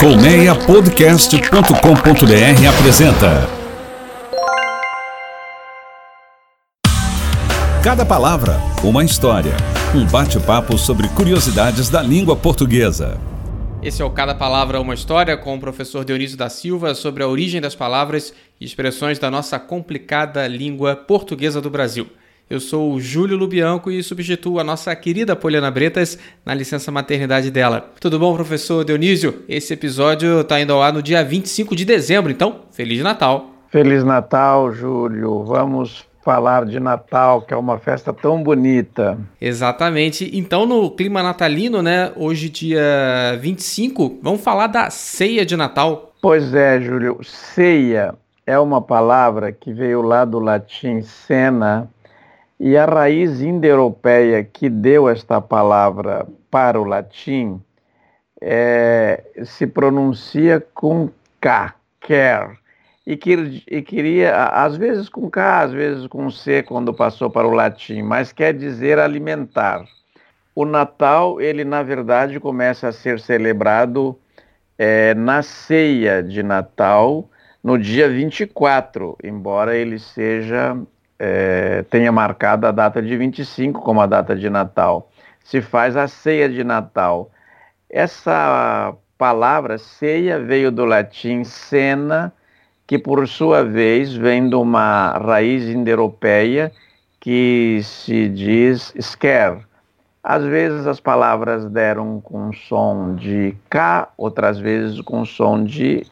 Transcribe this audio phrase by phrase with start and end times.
[0.00, 3.46] Colmeiapodcast.com.br apresenta
[7.84, 9.52] Cada palavra, uma história.
[9.94, 13.20] Um bate-papo sobre curiosidades da língua portuguesa.
[13.82, 17.28] Esse é o Cada Palavra Uma História com o professor Dionísio da Silva sobre a
[17.28, 22.06] origem das palavras e expressões da nossa complicada língua portuguesa do Brasil.
[22.50, 27.48] Eu sou o Júlio Lubianco e substituo a nossa querida Poliana Bretas na licença maternidade
[27.48, 27.92] dela.
[28.00, 29.44] Tudo bom, professor Dionísio?
[29.48, 33.46] Esse episódio está indo ao ar no dia 25 de dezembro, então, Feliz Natal!
[33.68, 35.44] Feliz Natal, Júlio!
[35.44, 39.16] Vamos falar de Natal, que é uma festa tão bonita.
[39.40, 40.28] Exatamente.
[40.36, 42.10] Então, no clima natalino, né?
[42.16, 46.12] Hoje, dia 25, vamos falar da ceia de Natal.
[46.20, 47.20] Pois é, Júlio.
[47.22, 48.12] Ceia
[48.44, 51.88] é uma palavra que veio lá do latim cena
[52.60, 57.58] e a raiz indo-europeia que deu esta palavra para o latim
[58.38, 61.08] é, se pronuncia com
[61.40, 62.50] K, quer,
[63.06, 63.18] e,
[63.66, 68.02] e queria, às vezes com K, às vezes com C, quando passou para o latim,
[68.02, 69.82] mas quer dizer alimentar.
[70.54, 74.18] O Natal, ele na verdade começa a ser celebrado
[74.76, 77.26] é, na ceia de Natal,
[77.64, 80.76] no dia 24, embora ele seja
[81.22, 85.10] é, tenha marcado a data de 25 como a data de Natal.
[85.44, 87.30] Se faz a ceia de Natal.
[87.90, 92.32] Essa palavra ceia veio do latim cena,
[92.86, 96.72] que por sua vez vem de uma raiz indo-europeia
[97.20, 99.60] que se diz scare.
[100.24, 106.06] Às vezes as palavras deram com som de K, outras vezes com som de,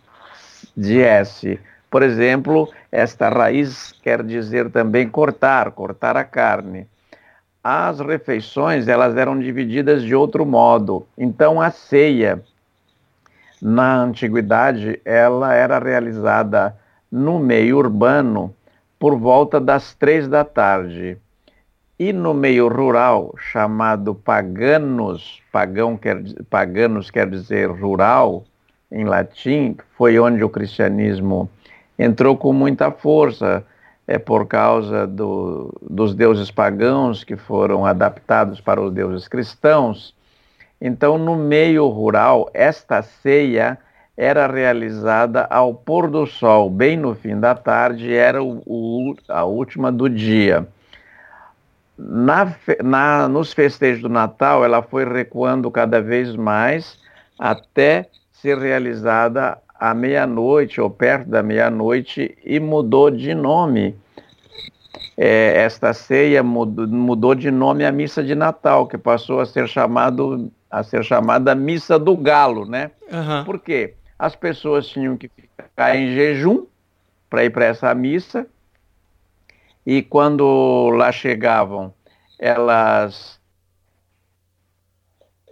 [0.77, 1.59] de S.
[1.91, 6.87] Por exemplo, esta raiz quer dizer também cortar, cortar a carne.
[7.63, 11.07] As refeições, elas eram divididas de outro modo.
[11.17, 12.43] Então, a ceia,
[13.61, 16.75] na antiguidade, ela era realizada
[17.11, 18.55] no meio urbano
[18.99, 21.19] por volta das três da tarde.
[21.99, 28.45] E no meio rural, chamado paganos, pagão quer, paganos quer dizer rural,
[28.91, 31.51] em latim, foi onde o cristianismo
[31.99, 33.65] entrou com muita força
[34.07, 40.15] é por causa do, dos deuses pagãos que foram adaptados para os deuses cristãos.
[40.81, 43.77] Então, no meio rural, esta ceia
[44.17, 49.45] era realizada ao pôr do sol, bem no fim da tarde, era o, o, a
[49.45, 50.67] última do dia.
[51.99, 56.99] Na, na, nos festejos do Natal, ela foi recuando cada vez mais
[57.39, 63.97] até ser realizada à meia-noite ou perto da meia-noite e mudou de nome.
[65.17, 69.69] É, esta ceia mudou, mudou, de nome a missa de Natal, que passou a ser
[69.69, 72.91] chamado a ser chamada missa do galo, né?
[73.11, 73.45] Uhum.
[73.45, 73.95] Por quê?
[74.19, 76.67] As pessoas tinham que ficar em jejum
[77.31, 78.47] para ir para essa missa
[79.87, 81.95] e quando lá chegavam,
[82.39, 83.41] elas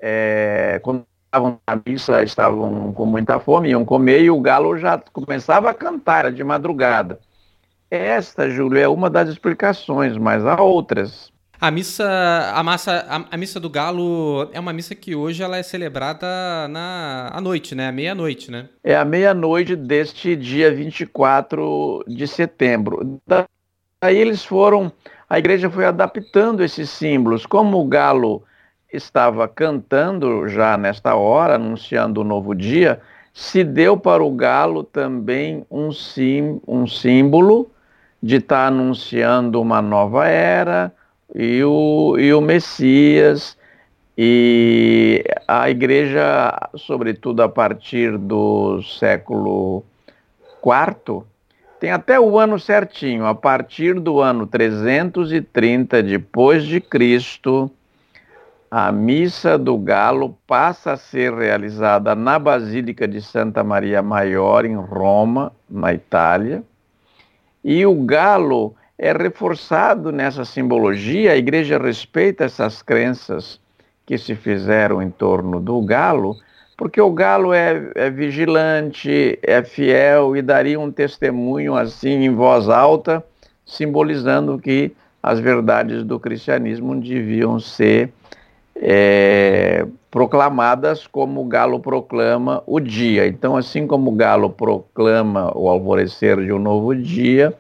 [0.01, 4.99] é, quando estavam na missa, estavam com muita fome, iam comer e o galo já
[5.13, 7.19] começava a cantar de madrugada.
[7.91, 11.33] Esta, Júlio, é uma das explicações, mas há outras.
[11.59, 15.57] A missa, a massa, a, a, missa do galo é uma missa que hoje ela
[15.57, 17.89] é celebrada na à noite, né?
[17.89, 18.69] À meia-noite, né?
[18.85, 23.19] É a meia-noite deste dia 24 de setembro.
[23.27, 24.93] Daí eles foram,
[25.31, 27.47] a igreja foi adaptando esses símbolos.
[27.47, 28.43] Como o galo
[28.97, 33.01] estava cantando já nesta hora, anunciando o novo dia,
[33.33, 37.71] se deu para o galo também um, sim, um símbolo
[38.23, 40.93] de estar tá anunciando uma nova era
[41.35, 43.57] e o, e o Messias.
[44.19, 49.85] E a igreja, sobretudo a partir do século
[50.65, 51.23] IV,
[51.79, 57.71] tem até o ano certinho, a partir do ano 330 depois de Cristo,
[58.79, 64.77] a missa do galo passa a ser realizada na Basílica de Santa Maria Maior, em
[64.77, 66.63] Roma, na Itália.
[67.65, 73.59] E o galo é reforçado nessa simbologia, a igreja respeita essas crenças
[74.05, 76.37] que se fizeram em torno do galo,
[76.77, 82.69] porque o galo é, é vigilante, é fiel e daria um testemunho assim em voz
[82.69, 83.25] alta,
[83.65, 84.93] simbolizando que
[85.23, 88.13] as verdades do cristianismo deviam ser
[88.81, 93.27] é, proclamadas como o galo proclama o dia.
[93.27, 97.55] Então, assim como o galo proclama o alvorecer de um novo dia,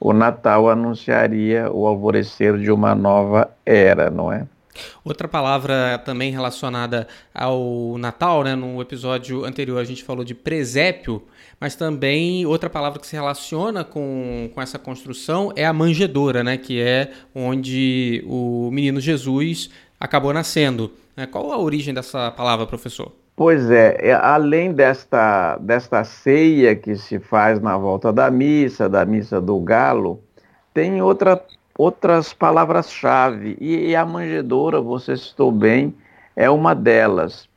[0.00, 4.46] o Natal anunciaria o alvorecer de uma nova era, não é?
[5.04, 8.54] Outra palavra também relacionada ao Natal, né?
[8.54, 11.22] No episódio anterior a gente falou de presépio,
[11.60, 16.56] mas também outra palavra que se relaciona com, com essa construção é a manjedoura, né?
[16.56, 19.70] Que é onde o menino Jesus
[20.04, 20.92] acabou nascendo.
[21.16, 21.26] Né?
[21.26, 23.10] Qual a origem dessa palavra, professor?
[23.34, 29.04] Pois é, é, além desta, desta ceia que se faz na volta da missa, da
[29.04, 30.22] missa do galo,
[30.72, 31.42] tem outra
[31.76, 35.92] outras palavras-chave, e, e a manjedoura, você citou bem,
[36.36, 37.48] é uma delas.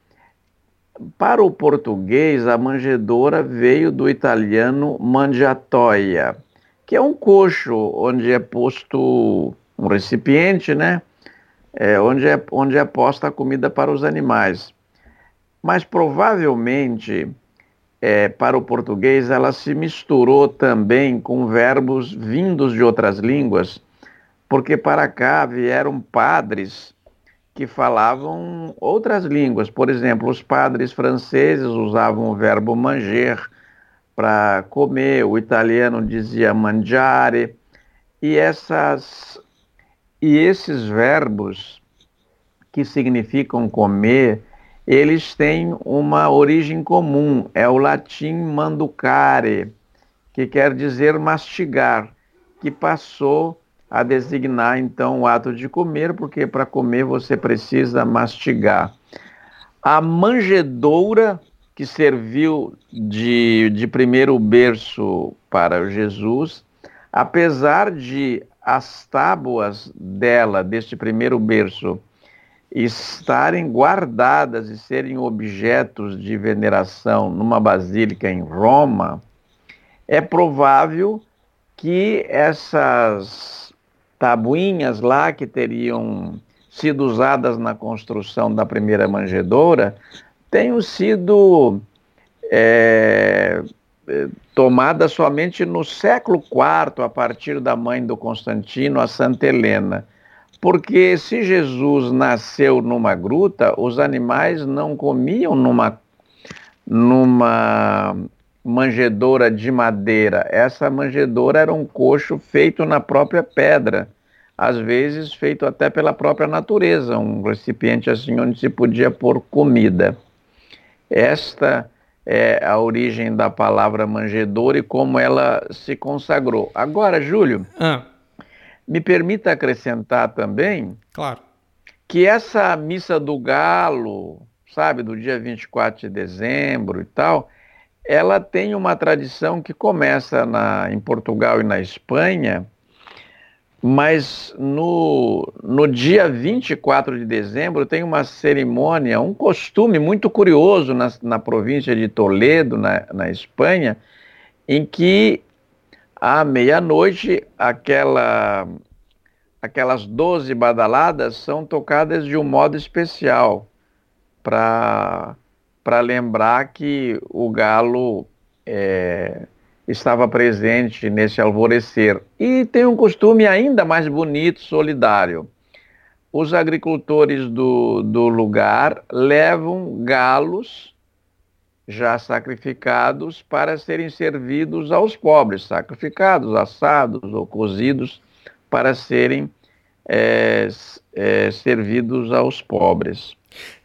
[1.19, 6.35] Para o português, a manjedoura veio do italiano mangiatoia,
[6.83, 11.03] que é um coxo onde é posto um recipiente, né?
[11.73, 14.73] É, onde, é, onde é posta a comida para os animais.
[15.61, 17.29] Mas provavelmente,
[18.01, 23.81] é, para o português, ela se misturou também com verbos vindos de outras línguas
[24.49, 26.95] porque para cá vieram padres
[27.53, 29.69] que falavam outras línguas.
[29.69, 33.41] Por exemplo, os padres franceses usavam o verbo manger
[34.15, 37.55] para comer, o italiano dizia mangiare,
[38.21, 39.39] e essas
[40.21, 41.81] e esses verbos
[42.71, 44.41] que significam comer,
[44.85, 49.73] eles têm uma origem comum, é o latim manducare,
[50.33, 52.13] que quer dizer mastigar,
[52.61, 53.59] que passou
[53.89, 58.93] a designar então o ato de comer, porque para comer você precisa mastigar.
[59.81, 61.39] A manjedoura
[61.75, 66.65] que serviu de, de primeiro berço para Jesus,
[67.11, 71.97] apesar de as tábuas dela, deste primeiro berço,
[72.69, 79.23] estarem guardadas e serem objetos de veneração numa basílica em Roma,
[80.05, 81.21] é provável
[81.77, 83.71] que essas
[84.19, 86.37] tabuinhas lá que teriam
[86.69, 89.95] sido usadas na construção da primeira manjedoura
[90.51, 91.79] tenham sido
[92.51, 93.63] é,
[94.57, 100.03] tomadas somente no século IV, a partir da mãe do Constantino, a Santa Helena.
[100.59, 106.01] Porque se Jesus nasceu numa gruta, os animais não comiam numa,
[106.87, 108.17] numa
[108.65, 110.47] manjedoura de madeira.
[110.49, 114.09] Essa manjedoura era um coxo feito na própria pedra,
[114.57, 120.17] às vezes feito até pela própria natureza, um recipiente assim onde se podia pôr comida.
[121.11, 121.87] Esta
[122.29, 126.69] é a origem da palavra manjedoura e como ela se consagrou.
[126.75, 128.03] Agora, Júlio, ah.
[128.85, 131.39] me permita acrescentar também claro.
[132.05, 134.41] que essa missa do galo,
[134.73, 137.49] sabe, do dia 24 de dezembro e tal,
[138.05, 142.67] ela tem uma tradição que começa na, em Portugal e na Espanha,
[143.81, 151.11] mas no, no dia 24 de dezembro tem uma cerimônia, um costume muito curioso na,
[151.21, 153.97] na província de Toledo, na, na Espanha,
[154.67, 155.43] em que
[156.15, 158.67] à meia-noite aquela,
[159.61, 163.67] aquelas 12 badaladas são tocadas de um modo especial
[164.41, 165.35] para
[166.01, 168.25] lembrar que o galo
[168.65, 169.47] é,
[169.87, 172.21] estava presente nesse alvorecer.
[172.39, 175.49] E tem um costume ainda mais bonito, solidário.
[176.31, 180.93] Os agricultores do, do lugar levam galos
[181.87, 188.21] já sacrificados para serem servidos aos pobres, sacrificados, assados ou cozidos
[188.69, 189.49] para serem
[190.07, 190.67] é,
[191.13, 193.37] é, servidos aos pobres.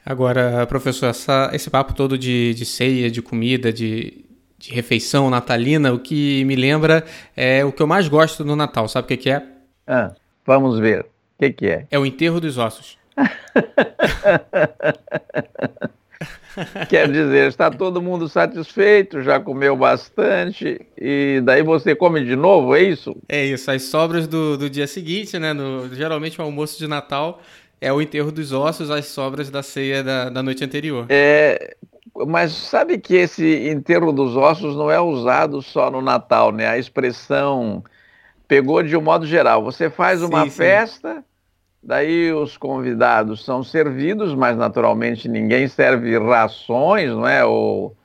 [0.04, 4.25] Agora, professor, essa, esse papo todo de, de ceia, de comida, de,
[4.62, 7.04] de refeição natalina, o que me lembra
[7.37, 8.87] é o que eu mais gosto no Natal.
[8.87, 9.42] Sabe o que, que é?
[9.85, 10.12] Ah,
[10.47, 11.00] vamos ver.
[11.00, 11.07] O
[11.40, 11.85] que, que é?
[11.90, 12.97] É o enterro dos ossos.
[16.88, 22.76] Quer dizer, está todo mundo satisfeito, já comeu bastante, e daí você come de novo,
[22.76, 23.16] é isso?
[23.28, 25.54] É isso, as sobras do, do dia seguinte, né?
[25.54, 27.40] No, geralmente o almoço de Natal
[27.81, 31.07] é o enterro dos ossos, as sobras da ceia da, da noite anterior.
[31.09, 31.75] É,
[32.14, 36.66] mas sabe que esse enterro dos ossos não é usado só no Natal, né?
[36.66, 37.83] A expressão
[38.47, 39.64] pegou de um modo geral.
[39.64, 41.25] Você faz uma sim, festa,
[41.83, 47.42] daí os convidados são servidos, mas naturalmente ninguém serve rações, não é?
[47.45, 47.97] Ou,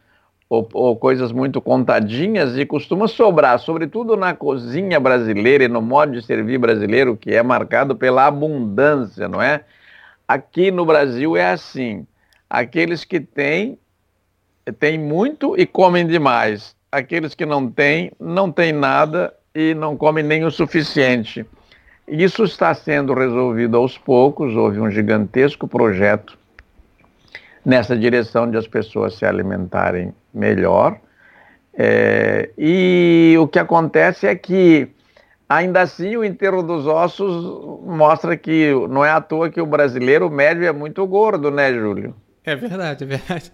[0.49, 6.13] ou, ou, coisas muito contadinhas e costuma sobrar, sobretudo na cozinha brasileira e no modo
[6.13, 9.65] de servir brasileiro, que é marcado pela abundância, não é?
[10.25, 12.07] Aqui no Brasil é assim:
[12.49, 13.77] aqueles que têm,
[14.71, 16.75] têm muito e comem demais.
[16.91, 21.45] Aqueles que não têm, não têm nada e não comem nem o suficiente.
[22.07, 26.37] Isso está sendo resolvido aos poucos, houve um gigantesco projeto
[27.65, 30.97] nessa direção de as pessoas se alimentarem melhor.
[31.73, 34.87] É, e o que acontece é que,
[35.49, 40.29] ainda assim, o enterro dos ossos mostra que não é à toa que o brasileiro
[40.29, 42.15] médio é muito gordo, né, Júlio?
[42.47, 43.51] É verdade, é verdade.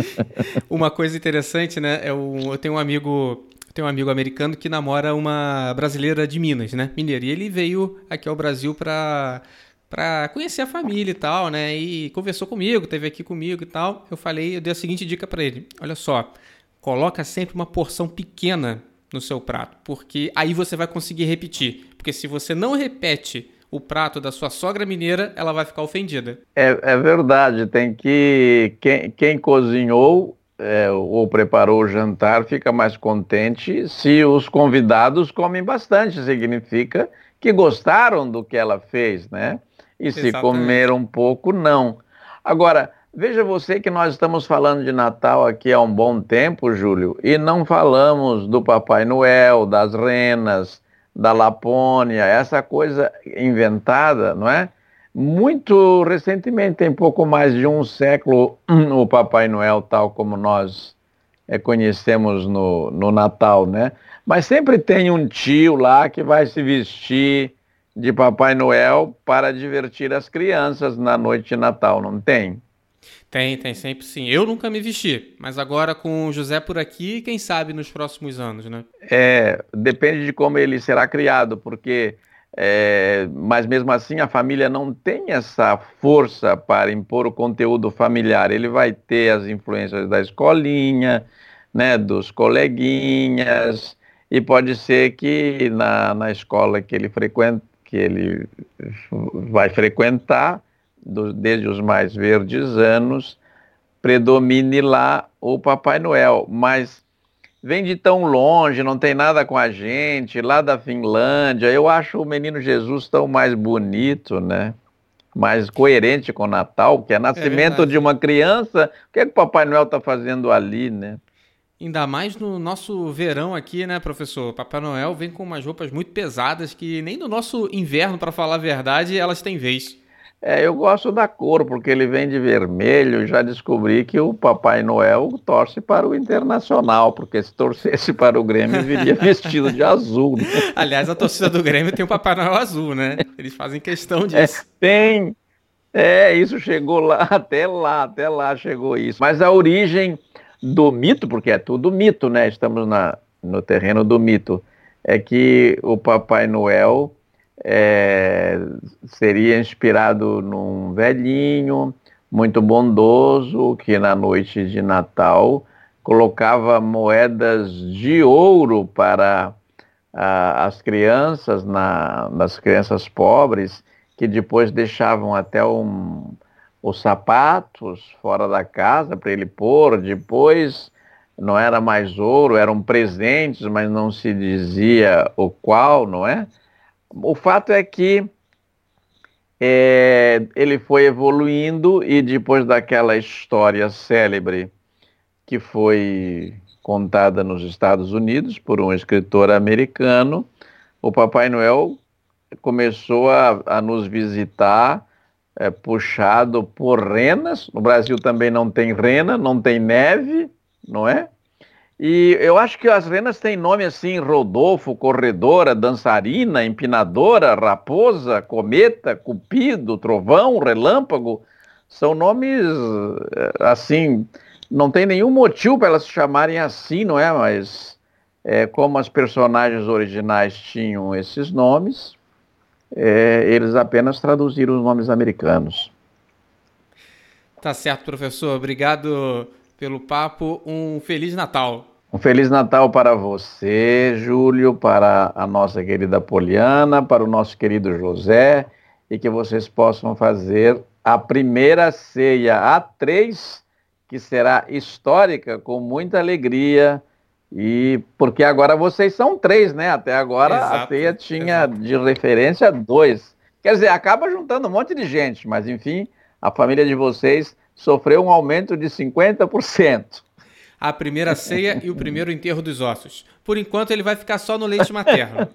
[0.68, 2.00] uma coisa interessante, né?
[2.02, 6.38] É um, eu tenho um amigo tenho um amigo americano que namora uma brasileira de
[6.38, 6.90] Minas, né?
[6.94, 7.24] Mineiro.
[7.24, 9.40] E ele veio aqui ao Brasil para
[9.88, 11.74] para conhecer a família e tal, né?
[11.74, 14.06] E conversou comigo, teve aqui comigo e tal.
[14.10, 16.34] Eu falei, eu dei a seguinte dica para ele: olha só,
[16.82, 21.86] coloca sempre uma porção pequena no seu prato, porque aí você vai conseguir repetir.
[21.96, 26.38] Porque se você não repete o prato da sua sogra mineira, ela vai ficar ofendida.
[26.56, 28.76] É, é verdade, tem que.
[28.80, 35.62] Quem, quem cozinhou é, ou preparou o jantar fica mais contente se os convidados comem
[35.62, 37.08] bastante, significa
[37.40, 39.60] que gostaram do que ela fez, né?
[39.98, 40.36] E Exatamente.
[40.36, 41.98] se comer um pouco, não.
[42.44, 47.16] Agora, veja você que nós estamos falando de Natal aqui há um bom tempo, Júlio,
[47.22, 50.82] e não falamos do Papai Noel, das renas,
[51.18, 54.68] da Lapônia, essa coisa inventada, não é?
[55.12, 60.94] Muito recentemente, tem pouco mais de um século, o Papai Noel, tal como nós
[61.48, 63.90] é, conhecemos no, no Natal, né?
[64.24, 67.52] Mas sempre tem um tio lá que vai se vestir
[67.96, 72.62] de Papai Noel para divertir as crianças na noite de Natal, não tem?
[73.30, 74.26] Tem, tem sempre sim.
[74.26, 78.40] Eu nunca me vesti, mas agora com o José por aqui, quem sabe nos próximos
[78.40, 78.84] anos, né?
[79.10, 82.16] É, depende de como ele será criado, porque
[82.56, 88.50] é, mas mesmo assim a família não tem essa força para impor o conteúdo familiar.
[88.50, 91.24] Ele vai ter as influências da escolinha,
[91.72, 93.96] né, dos coleguinhas,
[94.30, 98.48] e pode ser que na, na escola que ele frequenta, que ele
[99.50, 100.62] vai frequentar,
[101.04, 103.38] do, desde os mais verdes anos,
[104.00, 106.46] predomine lá o Papai Noel.
[106.48, 107.02] Mas
[107.62, 111.66] vem de tão longe, não tem nada com a gente, lá da Finlândia.
[111.66, 114.74] Eu acho o Menino Jesus tão mais bonito, né?
[115.34, 118.90] Mais coerente com o Natal, que é nascimento é de uma criança.
[119.08, 121.18] O que é que o Papai Noel está fazendo ali, né?
[121.80, 124.52] Ainda mais no nosso verão aqui, né, professor?
[124.52, 128.56] Papai Noel vem com umas roupas muito pesadas que nem no nosso inverno, para falar
[128.56, 129.96] a verdade, elas têm vez.
[130.40, 133.26] É, eu gosto da cor, porque ele vem de vermelho.
[133.26, 138.44] Já descobri que o Papai Noel torce para o Internacional, porque se torcesse para o
[138.44, 140.36] Grêmio, viria vestido de azul.
[140.36, 140.44] Né?
[140.76, 143.16] Aliás, a torcida do Grêmio tem o Papai Noel azul, né?
[143.36, 144.62] Eles fazem questão é, disso.
[144.62, 145.36] É, tem.
[145.92, 149.18] É, isso chegou lá, até lá, até lá chegou isso.
[149.20, 150.16] Mas a origem
[150.62, 152.46] do mito, porque é tudo mito, né?
[152.46, 154.62] Estamos na, no terreno do mito,
[155.02, 157.12] é que o Papai Noel
[157.64, 158.58] é,
[159.06, 161.94] seria inspirado num velhinho
[162.30, 165.64] muito bondoso que na noite de Natal
[166.02, 169.52] colocava moedas de ouro para
[170.12, 173.84] as crianças, na, nas crianças pobres,
[174.16, 176.32] que depois deixavam até um,
[176.82, 180.90] os sapatos fora da casa para ele pôr, depois
[181.38, 186.46] não era mais ouro, eram presentes, mas não se dizia o qual, não é?
[187.10, 188.28] O fato é que
[189.60, 194.70] é, ele foi evoluindo e depois daquela história célebre
[195.44, 200.46] que foi contada nos Estados Unidos por um escritor americano,
[201.02, 201.98] o Papai Noel
[202.60, 205.06] começou a, a nos visitar
[205.56, 207.68] é, puxado por renas.
[207.74, 210.50] No Brasil também não tem rena, não tem neve,
[210.86, 211.28] não é?
[211.98, 219.16] E eu acho que as renas têm nome assim: Rodolfo, Corredora, Dançarina, Empinadora, Raposa, Cometa,
[219.16, 221.42] Cupido, Trovão, Relâmpago.
[221.88, 222.66] São nomes
[223.34, 224.26] é, assim,
[224.70, 227.32] não tem nenhum motivo para elas se chamarem assim, não é?
[227.32, 227.98] Mas
[228.44, 232.14] é, como as personagens originais tinham esses nomes,
[232.94, 235.90] é, eles apenas traduziram os nomes americanos.
[237.60, 238.56] Tá certo, professor.
[238.56, 239.48] Obrigado
[239.78, 240.60] pelo papo.
[240.66, 241.86] Um Feliz Natal.
[242.12, 247.96] Um Feliz Natal para você, Júlio, para a nossa querida Poliana, para o nosso querido
[247.96, 248.66] José,
[249.10, 253.62] e que vocês possam fazer a primeira ceia a três,
[254.08, 257.02] que será histórica, com muita alegria
[257.52, 259.90] e porque agora vocês são três, né?
[259.90, 261.74] Até agora exato, a teia tinha exato.
[261.74, 263.34] de referência dois.
[263.62, 266.06] Quer dizer, acaba juntando um monte de gente, mas enfim,
[266.40, 270.22] a família de vocês sofreu um aumento de 50%.
[270.80, 273.24] A primeira ceia e o primeiro enterro dos ossos.
[273.42, 275.48] Por enquanto, ele vai ficar só no leite materno.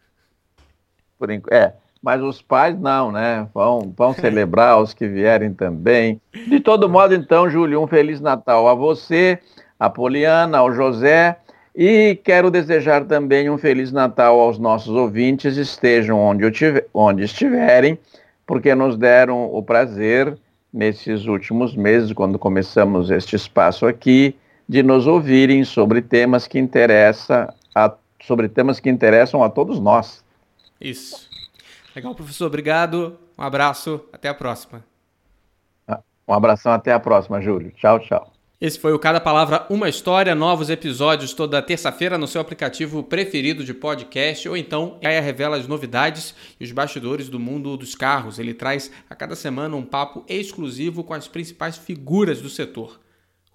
[1.18, 1.54] por enquanto.
[1.54, 3.46] É, mas os pais não, né?
[3.54, 6.20] Vão, vão celebrar os que vierem também.
[6.32, 9.38] De todo modo, então, Júlio, um Feliz Natal a você,
[9.78, 11.38] a Poliana, ao José.
[11.74, 16.44] E quero desejar também um Feliz Natal aos nossos ouvintes, estejam onde,
[16.92, 17.98] onde estiverem,
[18.50, 20.36] porque nos deram o prazer,
[20.72, 24.34] nesses últimos meses, quando começamos este espaço aqui,
[24.68, 30.24] de nos ouvirem sobre temas que interessa a, sobre temas que interessam a todos nós.
[30.80, 31.30] Isso.
[31.94, 32.46] Legal, professor.
[32.46, 33.16] Obrigado.
[33.38, 34.04] Um abraço.
[34.12, 34.84] Até a próxima.
[36.26, 36.72] Um abração.
[36.72, 37.70] Até a próxima, Júlio.
[37.76, 38.32] Tchau, tchau.
[38.60, 40.34] Esse foi o Cada Palavra Uma História.
[40.34, 45.66] Novos episódios toda terça-feira no seu aplicativo preferido de podcast ou então Gaia revela as
[45.66, 48.38] novidades e os bastidores do mundo dos carros.
[48.38, 53.00] Ele traz a cada semana um papo exclusivo com as principais figuras do setor.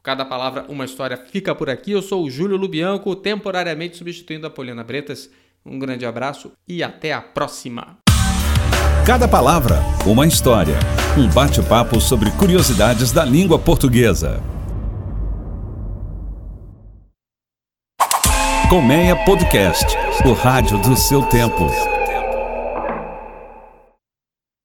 [0.01, 1.91] Cada palavra, uma história fica por aqui.
[1.91, 5.29] Eu sou o Júlio Lubianco, temporariamente substituindo a Poliana Bretas.
[5.63, 7.99] Um grande abraço e até a próxima.
[9.05, 10.79] Cada palavra, uma história.
[11.15, 14.54] Um bate-papo sobre curiosidades da língua portuguesa.
[18.69, 19.85] Colmeia Podcast,
[20.25, 21.94] o rádio do seu tempo.